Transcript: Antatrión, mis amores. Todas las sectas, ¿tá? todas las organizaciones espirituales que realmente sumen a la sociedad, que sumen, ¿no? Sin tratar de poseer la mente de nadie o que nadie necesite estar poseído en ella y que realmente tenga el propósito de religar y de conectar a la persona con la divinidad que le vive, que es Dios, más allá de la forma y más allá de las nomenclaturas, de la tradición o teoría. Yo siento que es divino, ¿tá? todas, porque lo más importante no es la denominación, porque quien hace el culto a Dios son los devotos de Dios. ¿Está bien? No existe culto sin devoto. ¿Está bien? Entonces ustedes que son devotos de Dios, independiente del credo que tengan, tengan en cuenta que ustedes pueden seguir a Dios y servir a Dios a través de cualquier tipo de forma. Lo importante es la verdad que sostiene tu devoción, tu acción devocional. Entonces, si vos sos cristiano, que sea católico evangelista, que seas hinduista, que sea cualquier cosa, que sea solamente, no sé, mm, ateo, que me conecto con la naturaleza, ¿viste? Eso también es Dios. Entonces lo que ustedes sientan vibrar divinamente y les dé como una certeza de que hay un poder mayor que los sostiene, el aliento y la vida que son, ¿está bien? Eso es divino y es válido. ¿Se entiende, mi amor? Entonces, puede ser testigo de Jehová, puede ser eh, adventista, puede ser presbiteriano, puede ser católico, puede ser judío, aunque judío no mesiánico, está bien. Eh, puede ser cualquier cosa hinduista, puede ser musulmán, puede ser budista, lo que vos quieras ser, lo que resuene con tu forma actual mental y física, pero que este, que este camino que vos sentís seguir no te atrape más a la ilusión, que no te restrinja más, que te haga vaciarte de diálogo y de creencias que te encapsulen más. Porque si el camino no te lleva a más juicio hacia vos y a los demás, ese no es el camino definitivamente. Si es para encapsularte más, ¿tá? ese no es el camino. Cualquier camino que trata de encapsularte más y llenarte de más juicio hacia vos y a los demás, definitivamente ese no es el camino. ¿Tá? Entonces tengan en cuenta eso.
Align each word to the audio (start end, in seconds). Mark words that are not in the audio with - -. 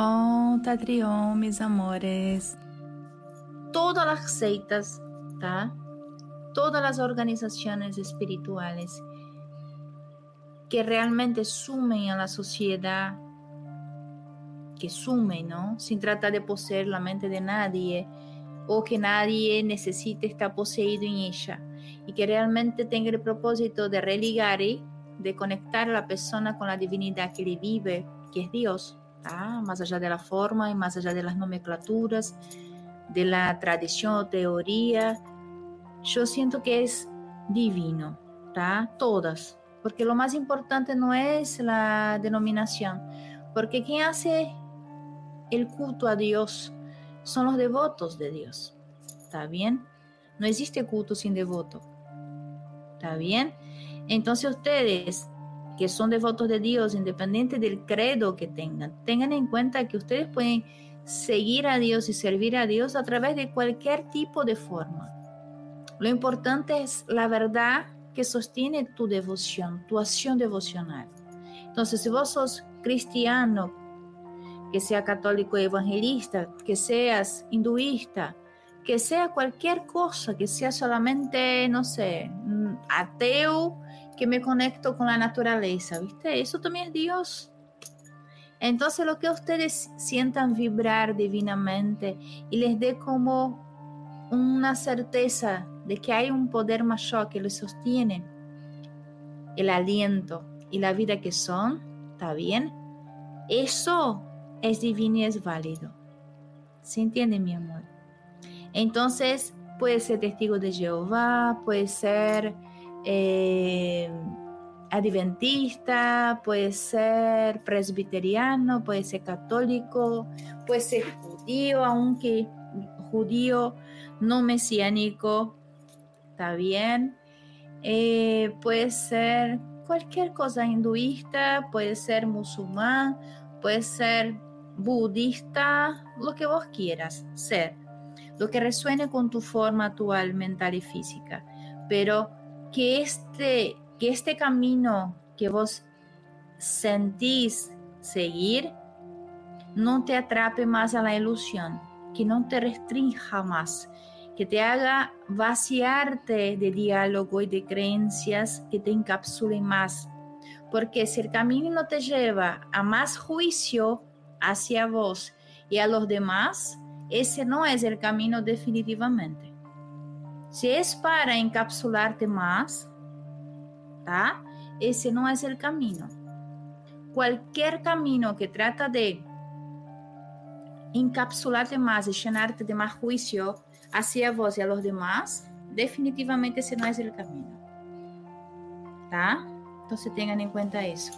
Antatrión, 0.00 1.40
mis 1.40 1.60
amores. 1.60 2.56
Todas 3.72 4.06
las 4.06 4.30
sectas, 4.30 5.02
¿tá? 5.40 5.74
todas 6.58 6.82
las 6.82 6.98
organizaciones 6.98 7.98
espirituales 7.98 9.02
que 10.68 10.82
realmente 10.82 11.44
sumen 11.44 12.10
a 12.10 12.16
la 12.16 12.28
sociedad, 12.28 13.16
que 14.78 14.88
sumen, 14.88 15.48
¿no? 15.48 15.78
Sin 15.78 16.00
tratar 16.00 16.32
de 16.32 16.40
poseer 16.40 16.88
la 16.88 17.00
mente 17.00 17.28
de 17.28 17.40
nadie 17.40 18.08
o 18.66 18.84
que 18.84 18.98
nadie 18.98 19.62
necesite 19.62 20.26
estar 20.26 20.54
poseído 20.54 21.04
en 21.04 21.14
ella 21.14 21.60
y 22.06 22.12
que 22.12 22.26
realmente 22.26 22.84
tenga 22.84 23.10
el 23.10 23.20
propósito 23.20 23.88
de 23.88 24.00
religar 24.00 24.60
y 24.60 24.82
de 25.18 25.34
conectar 25.34 25.88
a 25.88 25.92
la 25.92 26.06
persona 26.06 26.58
con 26.58 26.66
la 26.66 26.76
divinidad 26.76 27.32
que 27.32 27.44
le 27.44 27.56
vive, 27.56 28.06
que 28.32 28.42
es 28.42 28.50
Dios, 28.52 28.98
más 29.62 29.80
allá 29.80 29.98
de 29.98 30.08
la 30.08 30.18
forma 30.18 30.70
y 30.70 30.74
más 30.74 30.96
allá 30.96 31.14
de 31.14 31.22
las 31.22 31.36
nomenclaturas, 31.36 32.34
de 33.08 33.24
la 33.24 33.58
tradición 33.58 34.14
o 34.14 34.26
teoría. 34.26 35.18
Yo 36.02 36.26
siento 36.26 36.62
que 36.62 36.82
es 36.82 37.08
divino, 37.48 38.18
¿tá? 38.54 38.90
todas, 38.98 39.58
porque 39.82 40.04
lo 40.04 40.14
más 40.14 40.34
importante 40.34 40.94
no 40.94 41.14
es 41.14 41.58
la 41.60 42.18
denominación, 42.22 43.00
porque 43.54 43.82
quien 43.82 44.02
hace 44.02 44.54
el 45.50 45.66
culto 45.68 46.06
a 46.06 46.16
Dios 46.16 46.72
son 47.22 47.46
los 47.46 47.56
devotos 47.56 48.18
de 48.18 48.30
Dios. 48.30 48.76
¿Está 49.06 49.46
bien? 49.46 49.84
No 50.38 50.46
existe 50.46 50.84
culto 50.86 51.14
sin 51.14 51.34
devoto. 51.34 51.80
¿Está 52.94 53.16
bien? 53.16 53.54
Entonces 54.08 54.50
ustedes 54.50 55.28
que 55.78 55.88
son 55.88 56.10
devotos 56.10 56.48
de 56.48 56.58
Dios, 56.58 56.94
independiente 56.94 57.58
del 57.58 57.86
credo 57.86 58.34
que 58.36 58.48
tengan, 58.48 58.92
tengan 59.04 59.32
en 59.32 59.46
cuenta 59.46 59.86
que 59.86 59.96
ustedes 59.96 60.26
pueden 60.26 60.64
seguir 61.04 61.66
a 61.66 61.78
Dios 61.78 62.08
y 62.08 62.12
servir 62.12 62.56
a 62.56 62.66
Dios 62.66 62.96
a 62.96 63.04
través 63.04 63.36
de 63.36 63.50
cualquier 63.50 64.10
tipo 64.10 64.44
de 64.44 64.56
forma. 64.56 65.10
Lo 66.00 66.08
importante 66.08 66.82
es 66.82 67.04
la 67.08 67.28
verdad 67.28 67.86
que 68.12 68.24
sostiene 68.24 68.84
tu 68.84 69.06
devoción, 69.06 69.86
tu 69.86 69.98
acción 69.98 70.36
devocional. 70.36 71.08
Entonces, 71.64 72.02
si 72.02 72.08
vos 72.08 72.30
sos 72.30 72.64
cristiano, 72.82 73.72
que 74.72 74.80
sea 74.80 75.04
católico 75.04 75.56
evangelista, 75.56 76.48
que 76.64 76.76
seas 76.76 77.46
hinduista, 77.50 78.36
que 78.84 78.98
sea 78.98 79.28
cualquier 79.28 79.86
cosa, 79.86 80.36
que 80.36 80.46
sea 80.46 80.72
solamente, 80.72 81.68
no 81.68 81.84
sé, 81.84 82.30
mm, 82.30 82.76
ateo, 82.88 83.78
que 84.18 84.26
me 84.26 84.40
conecto 84.40 84.96
con 84.96 85.06
la 85.06 85.16
naturaleza, 85.16 86.00
¿viste? 86.00 86.40
Eso 86.40 86.60
también 86.60 86.88
es 86.88 86.92
Dios. 86.92 87.52
Entonces 88.60 89.06
lo 89.06 89.18
que 89.18 89.30
ustedes 89.30 89.90
sientan 89.96 90.54
vibrar 90.54 91.16
divinamente 91.16 92.18
y 92.50 92.56
les 92.56 92.78
dé 92.78 92.98
como 92.98 93.66
una 94.30 94.74
certeza 94.74 95.66
de 95.86 95.96
que 95.98 96.12
hay 96.12 96.30
un 96.30 96.48
poder 96.48 96.84
mayor 96.84 97.28
que 97.28 97.40
los 97.40 97.54
sostiene, 97.54 98.24
el 99.56 99.70
aliento 99.70 100.44
y 100.70 100.80
la 100.80 100.92
vida 100.92 101.20
que 101.20 101.32
son, 101.32 101.80
¿está 102.12 102.34
bien? 102.34 102.72
Eso 103.48 104.22
es 104.60 104.80
divino 104.80 105.18
y 105.18 105.24
es 105.24 105.42
válido. 105.42 105.92
¿Se 106.82 107.00
entiende, 107.00 107.38
mi 107.38 107.54
amor? 107.54 107.82
Entonces, 108.72 109.54
puede 109.78 110.00
ser 110.00 110.20
testigo 110.20 110.58
de 110.58 110.72
Jehová, 110.72 111.62
puede 111.64 111.86
ser 111.86 112.54
eh, 113.04 114.10
adventista, 114.90 116.40
puede 116.44 116.72
ser 116.72 117.62
presbiteriano, 117.64 118.82
puede 118.82 119.04
ser 119.04 119.22
católico, 119.22 120.26
puede 120.66 120.80
ser 120.80 121.04
judío, 121.20 121.84
aunque 121.84 122.46
judío 123.10 123.74
no 124.20 124.42
mesiánico, 124.42 125.56
está 126.30 126.54
bien. 126.54 127.16
Eh, 127.82 128.54
puede 128.60 128.90
ser 128.90 129.60
cualquier 129.86 130.32
cosa 130.32 130.66
hinduista, 130.66 131.68
puede 131.70 131.94
ser 131.94 132.26
musulmán, 132.26 133.16
puede 133.60 133.82
ser 133.82 134.34
budista, 134.76 136.04
lo 136.20 136.34
que 136.34 136.46
vos 136.46 136.66
quieras 136.66 137.26
ser, 137.34 137.74
lo 138.38 138.48
que 138.48 138.60
resuene 138.60 139.08
con 139.08 139.30
tu 139.30 139.40
forma 139.40 139.86
actual 139.86 140.34
mental 140.34 140.74
y 140.74 140.80
física, 140.80 141.44
pero 141.88 142.30
que 142.72 143.02
este, 143.02 143.76
que 143.98 144.10
este 144.10 144.36
camino 144.36 145.16
que 145.36 145.48
vos 145.48 145.84
sentís 146.58 147.72
seguir 148.00 148.72
no 149.74 150.04
te 150.04 150.16
atrape 150.16 150.66
más 150.66 150.94
a 150.94 151.02
la 151.02 151.14
ilusión, 151.14 151.80
que 152.14 152.24
no 152.24 152.48
te 152.48 152.60
restrinja 152.60 153.42
más, 153.42 153.90
que 154.36 154.46
te 154.46 154.60
haga 154.60 155.12
vaciarte 155.28 156.56
de 156.56 156.70
diálogo 156.70 157.40
y 157.40 157.46
de 157.46 157.64
creencias 157.64 158.64
que 158.70 158.80
te 158.80 158.90
encapsulen 158.90 159.62
más. 159.62 160.08
Porque 160.70 161.06
si 161.06 161.20
el 161.20 161.30
camino 161.30 161.70
no 161.70 161.86
te 161.86 162.00
lleva 162.00 162.68
a 162.72 162.82
más 162.82 163.16
juicio 163.16 164.02
hacia 164.40 164.86
vos 164.86 165.32
y 165.70 165.78
a 165.78 165.86
los 165.86 166.08
demás, 166.08 166.78
ese 167.10 167.44
no 167.44 167.64
es 167.64 167.82
el 167.82 167.98
camino 167.98 168.42
definitivamente. 168.42 169.47
Si 170.58 170.68
es 170.68 170.96
para 170.96 171.36
encapsularte 171.36 172.26
más, 172.26 172.88
¿tá? 174.04 174.42
ese 174.80 175.12
no 175.12 175.28
es 175.28 175.44
el 175.44 175.56
camino. 175.56 176.08
Cualquier 177.14 177.80
camino 177.80 178.34
que 178.34 178.48
trata 178.48 178.88
de 178.88 179.22
encapsularte 180.92 181.78
más 181.78 182.08
y 182.08 182.12
llenarte 182.12 182.64
de 182.64 182.74
más 182.74 182.94
juicio 182.94 183.62
hacia 183.92 184.32
vos 184.32 184.58
y 184.58 184.62
a 184.62 184.66
los 184.66 184.82
demás, 184.82 185.48
definitivamente 185.76 186.58
ese 186.58 186.74
no 186.74 186.86
es 186.86 186.98
el 186.98 187.14
camino. 187.14 187.56
¿Tá? 189.12 189.38
Entonces 189.84 190.12
tengan 190.16 190.40
en 190.40 190.50
cuenta 190.50 190.84
eso. 190.84 191.12